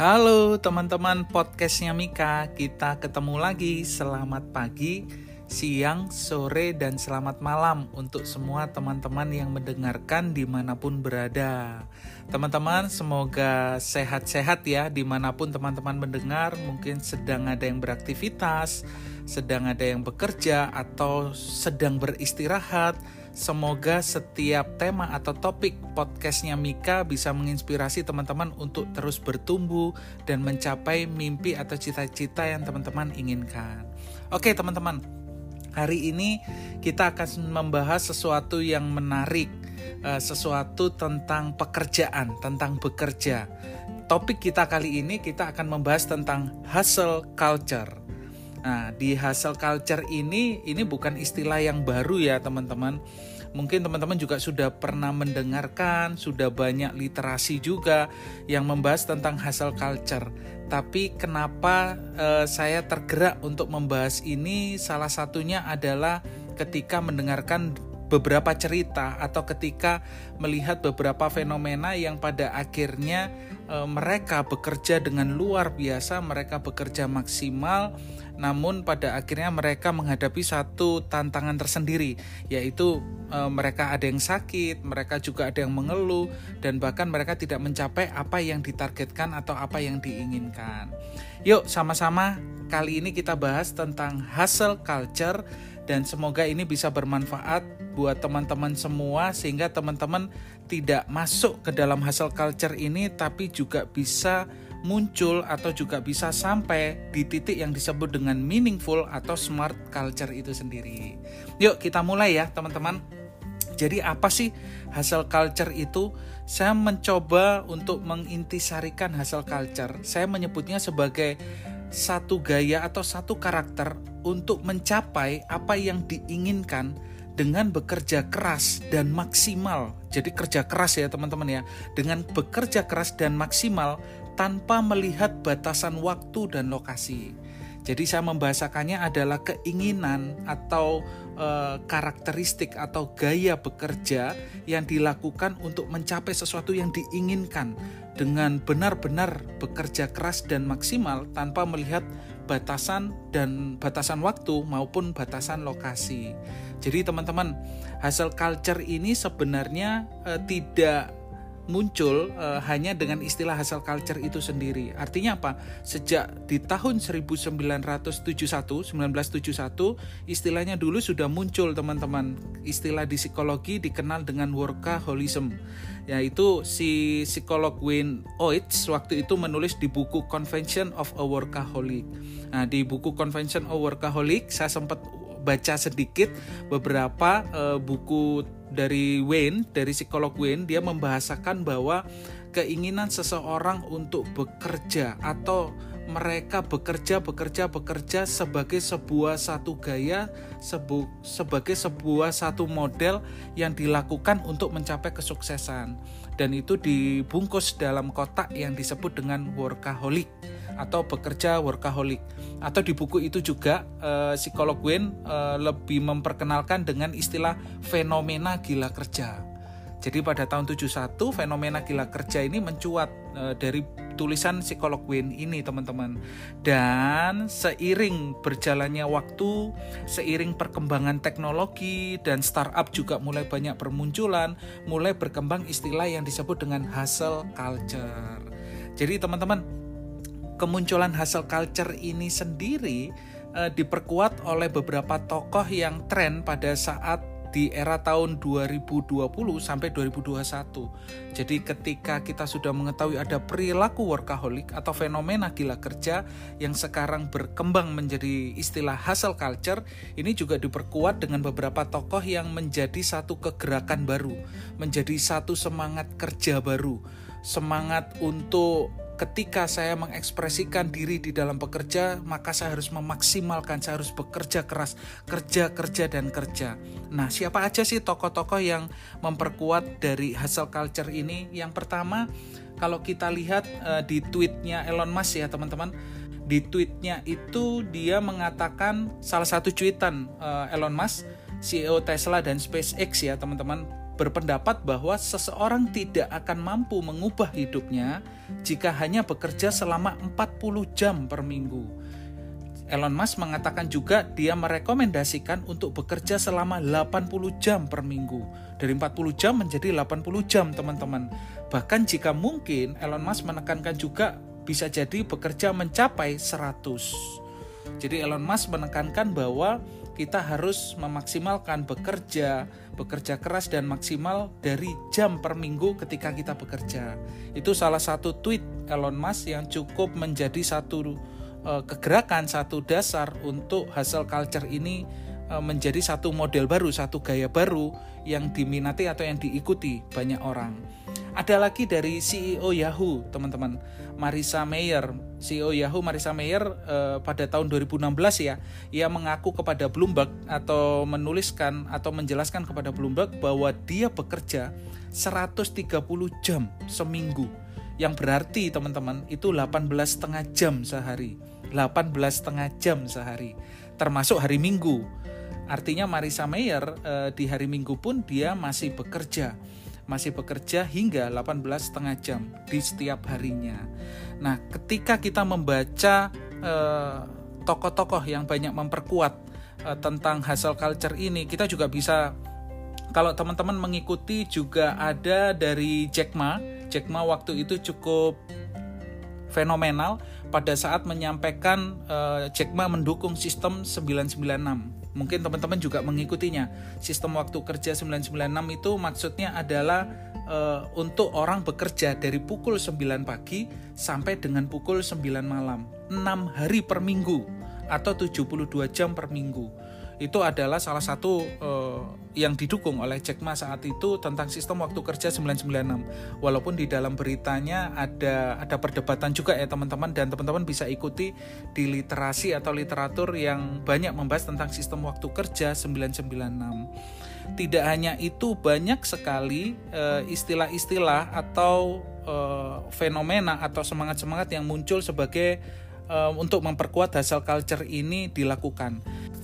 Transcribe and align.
Halo 0.00 0.56
teman-teman 0.56 1.28
podcastnya 1.28 1.92
Mika, 1.92 2.48
kita 2.56 2.96
ketemu 3.04 3.36
lagi. 3.36 3.84
Selamat 3.84 4.48
pagi, 4.48 5.04
siang, 5.44 6.08
sore, 6.08 6.72
dan 6.72 6.96
selamat 6.96 7.44
malam 7.44 7.84
untuk 7.92 8.24
semua 8.24 8.72
teman-teman 8.72 9.28
yang 9.28 9.52
mendengarkan 9.52 10.32
di 10.32 10.48
mana 10.48 10.72
pun 10.72 11.04
berada. 11.04 11.84
Teman-teman, 12.32 12.88
semoga 12.88 13.76
sehat-sehat 13.76 14.64
ya 14.64 14.88
di 14.88 15.04
mana 15.04 15.36
pun 15.36 15.52
teman-teman 15.52 16.00
mendengar. 16.00 16.56
Mungkin 16.56 17.04
sedang 17.04 17.44
ada 17.52 17.68
yang 17.68 17.84
beraktivitas, 17.84 18.88
sedang 19.28 19.68
ada 19.68 19.84
yang 19.84 20.00
bekerja, 20.00 20.72
atau 20.72 21.36
sedang 21.36 22.00
beristirahat 22.00 22.96
Semoga 23.30 24.02
setiap 24.02 24.74
tema 24.74 25.06
atau 25.14 25.30
topik 25.30 25.78
podcastnya 25.94 26.58
Mika 26.58 27.06
bisa 27.06 27.30
menginspirasi 27.30 28.02
teman-teman 28.02 28.50
untuk 28.58 28.90
terus 28.90 29.22
bertumbuh 29.22 29.94
dan 30.26 30.42
mencapai 30.42 31.06
mimpi 31.06 31.54
atau 31.54 31.78
cita-cita 31.78 32.50
yang 32.50 32.66
teman-teman 32.66 33.14
inginkan. 33.14 33.86
Oke 34.34 34.50
teman-teman, 34.50 34.98
hari 35.70 36.10
ini 36.10 36.42
kita 36.82 37.14
akan 37.14 37.54
membahas 37.54 38.10
sesuatu 38.10 38.58
yang 38.58 38.90
menarik, 38.90 39.46
eh, 40.02 40.18
sesuatu 40.18 40.90
tentang 40.98 41.54
pekerjaan, 41.54 42.34
tentang 42.42 42.82
bekerja. 42.82 43.46
Topik 44.10 44.42
kita 44.42 44.66
kali 44.66 45.06
ini 45.06 45.22
kita 45.22 45.54
akan 45.54 45.78
membahas 45.78 46.10
tentang 46.10 46.50
hustle 46.66 47.22
culture. 47.38 47.99
Nah, 48.60 48.92
di 48.92 49.16
hustle 49.16 49.56
culture 49.56 50.04
ini 50.12 50.60
ini 50.68 50.82
bukan 50.84 51.16
istilah 51.16 51.60
yang 51.60 51.84
baru 51.84 52.20
ya, 52.20 52.36
teman-teman. 52.40 53.00
Mungkin 53.50 53.82
teman-teman 53.82 54.14
juga 54.14 54.38
sudah 54.38 54.70
pernah 54.70 55.10
mendengarkan, 55.10 56.14
sudah 56.14 56.54
banyak 56.54 56.94
literasi 56.94 57.58
juga 57.58 58.06
yang 58.46 58.62
membahas 58.62 59.10
tentang 59.10 59.34
hustle 59.42 59.74
culture. 59.74 60.30
Tapi 60.70 61.18
kenapa 61.18 61.98
uh, 62.14 62.46
saya 62.46 62.86
tergerak 62.86 63.42
untuk 63.42 63.66
membahas 63.66 64.22
ini? 64.22 64.78
Salah 64.78 65.10
satunya 65.10 65.66
adalah 65.66 66.22
ketika 66.54 67.02
mendengarkan 67.02 67.74
beberapa 68.10 68.50
cerita 68.58 69.14
atau 69.22 69.46
ketika 69.46 70.02
melihat 70.42 70.82
beberapa 70.82 71.30
fenomena 71.30 71.94
yang 71.94 72.18
pada 72.18 72.50
akhirnya 72.50 73.30
e, 73.70 73.86
mereka 73.86 74.42
bekerja 74.42 74.98
dengan 74.98 75.38
luar 75.38 75.78
biasa, 75.78 76.18
mereka 76.18 76.58
bekerja 76.58 77.06
maksimal, 77.06 77.94
namun 78.34 78.82
pada 78.82 79.14
akhirnya 79.14 79.54
mereka 79.54 79.94
menghadapi 79.94 80.42
satu 80.42 81.06
tantangan 81.06 81.54
tersendiri, 81.54 82.18
yaitu 82.50 82.98
e, 83.30 83.38
mereka 83.46 83.94
ada 83.94 84.10
yang 84.10 84.18
sakit, 84.18 84.82
mereka 84.82 85.22
juga 85.22 85.46
ada 85.54 85.62
yang 85.62 85.70
mengeluh, 85.70 86.26
dan 86.58 86.82
bahkan 86.82 87.06
mereka 87.06 87.38
tidak 87.38 87.62
mencapai 87.62 88.10
apa 88.10 88.42
yang 88.42 88.58
ditargetkan 88.58 89.38
atau 89.38 89.54
apa 89.54 89.78
yang 89.78 90.02
diinginkan. 90.02 90.90
Yuk, 91.46 91.70
sama-sama 91.70 92.42
kali 92.66 92.98
ini 92.98 93.14
kita 93.14 93.38
bahas 93.38 93.72
tentang 93.72 94.22
hustle 94.34 94.78
culture 94.82 95.46
dan 95.90 96.06
semoga 96.06 96.46
ini 96.46 96.62
bisa 96.62 96.86
bermanfaat 96.86 97.66
buat 97.98 98.22
teman-teman 98.22 98.78
semua 98.78 99.34
sehingga 99.34 99.66
teman-teman 99.74 100.30
tidak 100.70 101.02
masuk 101.10 101.66
ke 101.66 101.74
dalam 101.74 101.98
hasil 101.98 102.30
culture 102.30 102.78
ini 102.78 103.10
tapi 103.10 103.50
juga 103.50 103.90
bisa 103.90 104.46
muncul 104.86 105.42
atau 105.42 105.74
juga 105.74 105.98
bisa 105.98 106.30
sampai 106.30 107.10
di 107.10 107.26
titik 107.26 107.58
yang 107.58 107.74
disebut 107.74 108.14
dengan 108.14 108.38
meaningful 108.38 109.02
atau 109.10 109.34
smart 109.34 109.74
culture 109.90 110.30
itu 110.30 110.54
sendiri. 110.54 111.18
Yuk 111.58 111.82
kita 111.82 112.06
mulai 112.06 112.38
ya 112.38 112.46
teman-teman. 112.54 113.02
Jadi 113.74 113.98
apa 113.98 114.30
sih 114.30 114.54
hasil 114.94 115.26
culture 115.26 115.74
itu? 115.74 116.14
Saya 116.46 116.70
mencoba 116.70 117.66
untuk 117.66 118.04
mengintisarikan 118.06 119.10
hasil 119.18 119.42
culture. 119.42 119.98
Saya 120.06 120.30
menyebutnya 120.30 120.78
sebagai 120.78 121.40
satu 121.90 122.38
gaya 122.38 122.86
atau 122.86 123.02
satu 123.02 123.36
karakter 123.36 123.98
untuk 124.22 124.62
mencapai 124.62 125.42
apa 125.50 125.74
yang 125.74 126.06
diinginkan 126.06 126.94
dengan 127.34 127.72
bekerja 127.72 128.28
keras 128.28 128.84
dan 128.92 129.10
maksimal. 129.10 129.96
Jadi 130.10 130.34
kerja 130.34 130.66
keras 130.66 130.98
ya 130.98 131.10
teman-teman 131.10 131.60
ya. 131.60 131.62
Dengan 131.94 132.26
bekerja 132.26 132.84
keras 132.86 133.14
dan 133.14 133.34
maksimal 133.38 133.98
tanpa 134.34 134.80
melihat 134.80 135.40
batasan 135.40 135.98
waktu 136.00 136.48
dan 136.52 136.68
lokasi. 136.68 137.34
Jadi 137.80 138.04
saya 138.04 138.20
membahasakannya 138.20 139.00
adalah 139.00 139.40
keinginan 139.40 140.36
atau 140.44 141.00
e, 141.40 141.48
karakteristik 141.88 142.76
atau 142.76 143.16
gaya 143.16 143.56
bekerja 143.56 144.36
yang 144.68 144.84
dilakukan 144.84 145.56
untuk 145.64 145.88
mencapai 145.88 146.36
sesuatu 146.36 146.76
yang 146.76 146.92
diinginkan 146.92 147.72
dengan 148.20 148.60
benar-benar 148.60 149.40
bekerja 149.56 150.12
keras 150.12 150.44
dan 150.44 150.68
maksimal 150.68 151.24
tanpa 151.32 151.64
melihat 151.64 152.04
batasan 152.44 153.16
dan 153.32 153.80
batasan 153.80 154.20
waktu 154.20 154.66
maupun 154.66 155.16
batasan 155.16 155.64
lokasi. 155.64 156.36
Jadi 156.82 157.06
teman-teman, 157.06 157.54
hasil 158.02 158.34
culture 158.34 158.82
ini 158.82 159.14
sebenarnya 159.14 160.08
eh, 160.26 160.40
tidak 160.44 161.19
muncul 161.68 162.32
uh, 162.38 162.62
hanya 162.64 162.96
dengan 162.96 163.20
istilah 163.20 163.58
hasil 163.58 163.84
culture 163.84 164.16
itu 164.16 164.40
sendiri. 164.40 164.96
Artinya 164.96 165.36
apa? 165.36 165.60
Sejak 165.84 166.48
di 166.48 166.62
tahun 166.62 167.02
1971, 167.02 168.96
1971 168.96 170.30
istilahnya 170.30 170.80
dulu 170.80 171.02
sudah 171.02 171.28
muncul 171.28 171.76
teman-teman. 171.76 172.38
Istilah 172.64 173.04
di 173.04 173.20
psikologi 173.20 173.82
dikenal 173.82 174.24
dengan 174.24 174.54
workaholism. 174.56 175.52
Yaitu 176.08 176.64
si 176.66 177.22
psikolog 177.28 177.78
Wayne 177.78 178.24
Oates 178.40 178.88
waktu 178.88 179.22
itu 179.22 179.36
menulis 179.36 179.76
di 179.78 179.86
buku 179.86 180.26
Convention 180.26 180.90
of 180.96 181.12
a 181.20 181.24
Workaholic. 181.26 182.08
Nah, 182.50 182.66
di 182.66 182.82
buku 182.82 183.14
Convention 183.14 183.68
of 183.70 183.78
Workaholic 183.78 184.50
saya 184.50 184.72
sempat 184.72 184.98
baca 185.42 185.74
sedikit 185.76 186.30
beberapa 186.68 187.44
uh, 187.50 187.78
buku 187.80 188.44
dari 188.70 189.18
Wayne, 189.18 189.66
dari 189.74 189.90
psikolog 189.90 190.32
Wayne, 190.38 190.64
dia 190.64 190.78
membahasakan 190.78 191.66
bahwa 191.66 192.06
keinginan 192.54 193.10
seseorang 193.10 193.86
untuk 193.90 194.26
bekerja 194.34 195.18
atau 195.22 195.74
mereka 196.10 196.60
bekerja 196.60 197.22
bekerja 197.22 197.70
bekerja 197.70 198.26
sebagai 198.26 198.82
sebuah 198.82 199.38
satu 199.38 199.78
gaya 199.78 200.28
sebu, 200.58 201.06
sebagai 201.22 201.78
sebuah 201.78 202.34
satu 202.34 202.66
model 202.66 203.22
yang 203.54 203.72
dilakukan 203.72 204.42
untuk 204.44 204.74
mencapai 204.74 205.14
kesuksesan 205.14 205.94
dan 206.36 206.50
itu 206.56 206.76
dibungkus 206.76 207.76
dalam 207.76 208.10
kotak 208.10 208.50
yang 208.52 208.76
disebut 208.76 209.16
dengan 209.16 209.52
workaholic 209.56 210.28
atau 210.80 211.04
bekerja 211.04 211.60
workaholic 211.60 212.24
atau 212.64 212.80
di 212.80 212.96
buku 212.96 213.28
itu 213.28 213.44
juga 213.44 213.84
uh, 214.00 214.32
psikolog 214.36 214.80
Wayne 214.80 215.12
uh, 215.28 215.60
lebih 215.60 216.00
memperkenalkan 216.00 216.88
dengan 216.88 217.12
istilah 217.12 217.56
fenomena 217.84 218.60
gila 218.60 218.88
kerja. 218.92 219.49
Jadi 220.00 220.24
pada 220.24 220.48
tahun 220.48 220.64
71 220.64 221.20
fenomena 221.30 221.84
gila 221.84 222.08
kerja 222.08 222.40
ini 222.40 222.56
mencuat 222.56 223.12
uh, 223.36 223.52
dari 223.52 223.84
tulisan 224.16 224.64
psikolog 224.64 225.04
Wayne 225.04 225.36
ini 225.36 225.60
teman-teman. 225.60 226.16
Dan 226.64 227.48
seiring 227.48 228.40
berjalannya 228.40 229.04
waktu, 229.04 229.72
seiring 230.08 230.56
perkembangan 230.56 231.20
teknologi 231.20 232.16
dan 232.24 232.40
startup 232.40 232.88
juga 232.92 233.20
mulai 233.20 233.44
banyak 233.44 233.76
bermunculan, 233.76 234.56
mulai 234.88 235.12
berkembang 235.12 235.68
istilah 235.68 236.08
yang 236.08 236.24
disebut 236.24 236.64
dengan 236.64 236.84
hustle 236.88 237.44
culture. 237.52 238.40
Jadi 238.96 239.20
teman-teman 239.20 239.64
kemunculan 240.60 241.12
hasil 241.16 241.48
culture 241.48 241.96
ini 241.96 242.28
sendiri 242.28 243.08
uh, 243.56 243.72
diperkuat 243.72 244.44
oleh 244.44 244.68
beberapa 244.68 245.16
tokoh 245.24 245.64
yang 245.68 246.04
tren 246.08 246.44
pada 246.44 246.76
saat 246.76 247.29
di 247.50 247.70
era 247.74 248.00
tahun 248.00 248.38
2020 248.38 249.30
sampai 249.58 249.90
2021. 249.90 251.34
Jadi 251.34 251.56
ketika 251.62 252.22
kita 252.22 252.46
sudah 252.46 252.70
mengetahui 252.70 253.18
ada 253.18 253.42
perilaku 253.42 254.06
workaholic 254.06 254.70
atau 254.74 254.94
fenomena 254.94 255.50
gila 255.50 255.78
kerja 255.78 256.26
yang 256.62 256.74
sekarang 256.74 257.30
berkembang 257.30 257.94
menjadi 257.94 258.54
istilah 258.54 258.96
hustle 258.98 259.34
culture, 259.38 259.82
ini 260.14 260.34
juga 260.34 260.56
diperkuat 260.58 261.22
dengan 261.22 261.42
beberapa 261.42 261.86
tokoh 261.86 262.22
yang 262.22 262.50
menjadi 262.54 263.02
satu 263.02 263.38
kegerakan 263.42 264.06
baru, 264.06 264.34
menjadi 264.78 265.14
satu 265.18 265.58
semangat 265.58 266.10
kerja 266.18 266.62
baru, 266.62 267.02
semangat 267.42 268.14
untuk 268.22 268.94
ketika 269.20 269.68
saya 269.68 269.92
mengekspresikan 270.00 270.88
diri 270.88 271.20
di 271.20 271.28
dalam 271.28 271.60
bekerja, 271.60 272.24
maka 272.24 272.56
saya 272.56 272.72
harus 272.72 272.88
memaksimalkan, 272.88 273.84
saya 273.84 274.00
harus 274.00 274.16
bekerja 274.16 274.64
keras, 274.64 274.96
kerja, 275.28 275.76
kerja, 275.76 276.08
dan 276.08 276.32
kerja. 276.32 276.80
Nah, 277.12 277.28
siapa 277.28 277.60
aja 277.60 277.84
sih 277.84 278.00
tokoh-tokoh 278.00 278.64
yang 278.64 278.88
memperkuat 279.20 280.00
dari 280.00 280.32
hasil 280.32 280.72
culture 280.72 281.12
ini? 281.12 281.52
Yang 281.52 281.76
pertama, 281.76 282.32
kalau 282.80 283.04
kita 283.04 283.28
lihat 283.28 283.68
uh, 283.84 284.00
di 284.00 284.24
tweetnya 284.24 284.88
Elon 284.88 285.12
Musk 285.12 285.36
ya 285.36 285.52
teman-teman, 285.52 285.92
di 286.48 286.64
tweetnya 286.64 287.20
itu 287.28 287.84
dia 287.84 288.24
mengatakan 288.24 289.12
salah 289.20 289.44
satu 289.44 289.68
cuitan 289.68 290.32
uh, 290.40 290.72
Elon 290.72 290.96
Musk 290.96 291.28
CEO 291.60 292.00
Tesla 292.00 292.40
dan 292.40 292.56
SpaceX 292.56 293.20
ya 293.20 293.36
teman-teman 293.36 293.84
berpendapat 294.20 294.84
bahwa 294.84 295.16
seseorang 295.16 295.88
tidak 295.88 296.28
akan 296.28 296.60
mampu 296.60 297.00
mengubah 297.00 297.48
hidupnya 297.56 298.20
jika 298.60 298.92
hanya 298.92 299.24
bekerja 299.24 299.72
selama 299.72 300.20
40 300.36 300.92
jam 300.92 301.24
per 301.24 301.40
minggu. 301.40 301.88
Elon 302.90 303.14
Musk 303.14 303.40
mengatakan 303.40 303.86
juga 303.88 304.26
dia 304.26 304.52
merekomendasikan 304.58 305.64
untuk 305.64 305.94
bekerja 305.96 306.36
selama 306.36 306.82
80 306.82 307.62
jam 307.62 307.86
per 307.86 308.04
minggu. 308.04 308.44
Dari 308.76 308.92
40 308.92 309.40
jam 309.40 309.56
menjadi 309.56 309.94
80 309.94 310.26
jam 310.44 310.74
teman-teman. 310.74 311.30
Bahkan 311.70 312.04
jika 312.04 312.34
mungkin 312.34 312.98
Elon 313.00 313.22
Musk 313.22 313.46
menekankan 313.46 313.94
juga 313.96 314.36
bisa 314.66 314.90
jadi 314.90 315.22
bekerja 315.22 315.70
mencapai 315.70 316.36
100. 316.36 318.02
Jadi 318.02 318.20
Elon 318.20 318.42
Musk 318.42 318.74
menekankan 318.74 319.32
bahwa 319.32 319.78
kita 320.18 320.42
harus 320.42 320.98
memaksimalkan 321.00 321.88
bekerja, 321.88 322.68
bekerja 323.00 323.40
keras 323.40 323.72
dan 323.72 323.88
maksimal 323.88 324.52
dari 324.60 324.92
jam 325.08 325.40
per 325.40 325.56
minggu 325.56 325.96
ketika 325.96 326.36
kita 326.36 326.52
bekerja. 326.52 327.16
Itu 327.56 327.72
salah 327.72 328.02
satu 328.02 328.36
tweet 328.44 328.60
Elon 328.92 329.16
Musk 329.16 329.48
yang 329.48 329.64
cukup 329.64 330.12
menjadi 330.12 330.60
satu 330.60 331.16
uh, 331.64 331.82
kegerakan, 331.88 332.44
satu 332.44 332.84
dasar 332.84 333.32
untuk 333.40 333.88
hasil 333.96 334.28
culture 334.28 334.68
ini 334.68 335.08
uh, 335.48 335.64
menjadi 335.64 336.04
satu 336.04 336.28
model 336.36 336.68
baru, 336.68 336.92
satu 336.92 337.24
gaya 337.24 337.48
baru 337.48 337.96
yang 338.28 338.52
diminati 338.52 339.08
atau 339.08 339.24
yang 339.24 339.40
diikuti 339.40 340.04
banyak 340.12 340.44
orang. 340.44 340.76
Ada 341.40 341.56
lagi 341.56 341.88
dari 341.88 342.20
CEO 342.20 342.68
Yahoo, 342.68 343.24
teman-teman. 343.32 343.80
Marisa 344.20 344.60
Mayer, 344.68 345.08
CEO 345.40 345.72
Yahoo 345.72 346.04
Marisa 346.04 346.36
Mayer 346.36 346.60
eh, 346.84 347.16
pada 347.24 347.48
tahun 347.48 347.72
2016 347.72 348.12
ya, 348.44 348.60
ia 348.92 349.08
mengaku 349.08 349.56
kepada 349.56 349.88
Bloomberg 349.88 350.28
atau 350.44 351.08
menuliskan 351.08 351.88
atau 351.88 352.12
menjelaskan 352.12 352.68
kepada 352.68 352.92
Bloomberg 352.92 353.40
bahwa 353.40 353.72
dia 353.72 354.12
bekerja 354.12 354.76
130 355.16 355.80
jam 356.44 356.68
seminggu. 356.84 357.48
Yang 357.96 358.20
berarti 358.20 358.68
teman-teman 358.68 359.24
itu 359.32 359.48
18 359.48 359.88
setengah 360.04 360.44
jam 360.52 360.84
sehari. 360.84 361.40
18 361.72 362.12
setengah 362.28 362.68
jam 362.76 363.08
sehari. 363.08 363.56
Termasuk 363.96 364.44
hari 364.44 364.60
Minggu. 364.60 365.08
Artinya 365.72 366.04
Marisa 366.04 366.44
Mayer 366.44 366.84
eh, 367.00 367.32
di 367.32 367.48
hari 367.48 367.64
Minggu 367.64 367.96
pun 367.96 368.20
dia 368.28 368.52
masih 368.52 368.92
bekerja 368.92 369.56
masih 370.10 370.34
bekerja 370.34 370.82
hingga 370.82 371.30
18 371.30 371.62
setengah 371.78 372.14
jam 372.18 372.50
di 372.66 372.82
setiap 372.82 373.30
harinya. 373.30 373.78
Nah, 374.42 374.58
ketika 374.74 375.22
kita 375.22 375.46
membaca 375.46 376.34
eh, 376.58 377.18
tokoh-tokoh 377.62 378.26
yang 378.26 378.42
banyak 378.42 378.74
memperkuat 378.74 379.34
eh, 379.86 379.98
tentang 380.02 380.42
hasil 380.42 380.74
culture 380.74 381.14
ini, 381.14 381.46
kita 381.46 381.70
juga 381.70 381.86
bisa 381.86 382.34
kalau 383.14 383.30
teman-teman 383.38 383.78
mengikuti 383.78 384.46
juga 384.50 384.98
ada 384.98 385.54
dari 385.54 386.10
Jack 386.10 386.34
Ma. 386.34 386.58
Jack 386.90 387.06
Ma 387.06 387.22
waktu 387.22 387.62
itu 387.62 387.78
cukup 387.78 388.34
fenomenal 389.50 390.22
pada 390.54 390.74
saat 390.78 391.02
menyampaikan 391.06 391.98
uh, 392.06 392.46
Jack 392.54 392.70
Ma 392.70 392.86
mendukung 392.86 393.34
sistem 393.34 393.82
996 393.82 394.99
mungkin 395.14 395.42
teman-teman 395.42 395.78
juga 395.80 396.00
mengikutinya. 396.00 396.70
Sistem 397.02 397.36
waktu 397.38 397.58
kerja 397.62 397.96
996 397.96 398.76
itu 398.76 398.90
maksudnya 398.96 399.48
adalah 399.56 400.06
e, 400.46 400.58
untuk 400.98 401.34
orang 401.34 401.66
bekerja 401.66 402.14
dari 402.18 402.38
pukul 402.38 402.78
9 402.78 403.26
pagi 403.26 403.66
sampai 403.94 404.38
dengan 404.38 404.70
pukul 404.70 405.02
9 405.02 405.18
malam. 405.42 405.86
6 406.10 406.58
hari 406.58 406.80
per 406.82 407.02
minggu 407.02 407.46
atau 407.90 408.14
72 408.14 408.86
jam 408.94 409.12
per 409.18 409.26
minggu 409.26 409.89
itu 410.20 410.44
adalah 410.44 410.76
salah 410.76 411.00
satu 411.00 411.48
uh, 411.64 412.04
yang 412.36 412.52
didukung 412.52 413.00
oleh 413.00 413.24
Jack 413.24 413.40
Ma 413.40 413.56
saat 413.56 413.80
itu 413.88 414.20
tentang 414.20 414.52
sistem 414.52 414.84
waktu 414.84 415.00
kerja 415.00 415.32
996. 415.32 416.44
Walaupun 416.44 416.76
di 416.76 416.84
dalam 416.84 417.16
beritanya 417.16 417.96
ada 417.96 418.60
ada 418.60 418.76
perdebatan 418.76 419.32
juga 419.32 419.56
ya 419.56 419.64
teman-teman 419.64 420.12
dan 420.12 420.28
teman-teman 420.28 420.68
bisa 420.68 420.84
ikuti 420.92 421.32
di 421.72 421.84
literasi 421.88 422.52
atau 422.52 422.76
literatur 422.76 423.32
yang 423.32 423.80
banyak 423.80 424.12
membahas 424.12 424.44
tentang 424.44 424.68
sistem 424.68 425.08
waktu 425.08 425.24
kerja 425.32 425.72
996. 425.72 427.56
Tidak 427.56 427.82
hanya 427.82 428.20
itu 428.20 428.54
banyak 428.60 429.00
sekali 429.08 429.72
uh, 429.96 430.20
istilah-istilah 430.28 431.32
atau 431.32 432.04
uh, 432.28 432.84
fenomena 432.92 433.56
atau 433.64 433.80
semangat-semangat 433.80 434.52
yang 434.52 434.68
muncul 434.68 435.00
sebagai 435.00 435.64
untuk 436.10 436.66
memperkuat 436.66 437.14
hasil 437.14 437.46
culture 437.46 437.86
ini 437.86 438.26
dilakukan 438.26 438.98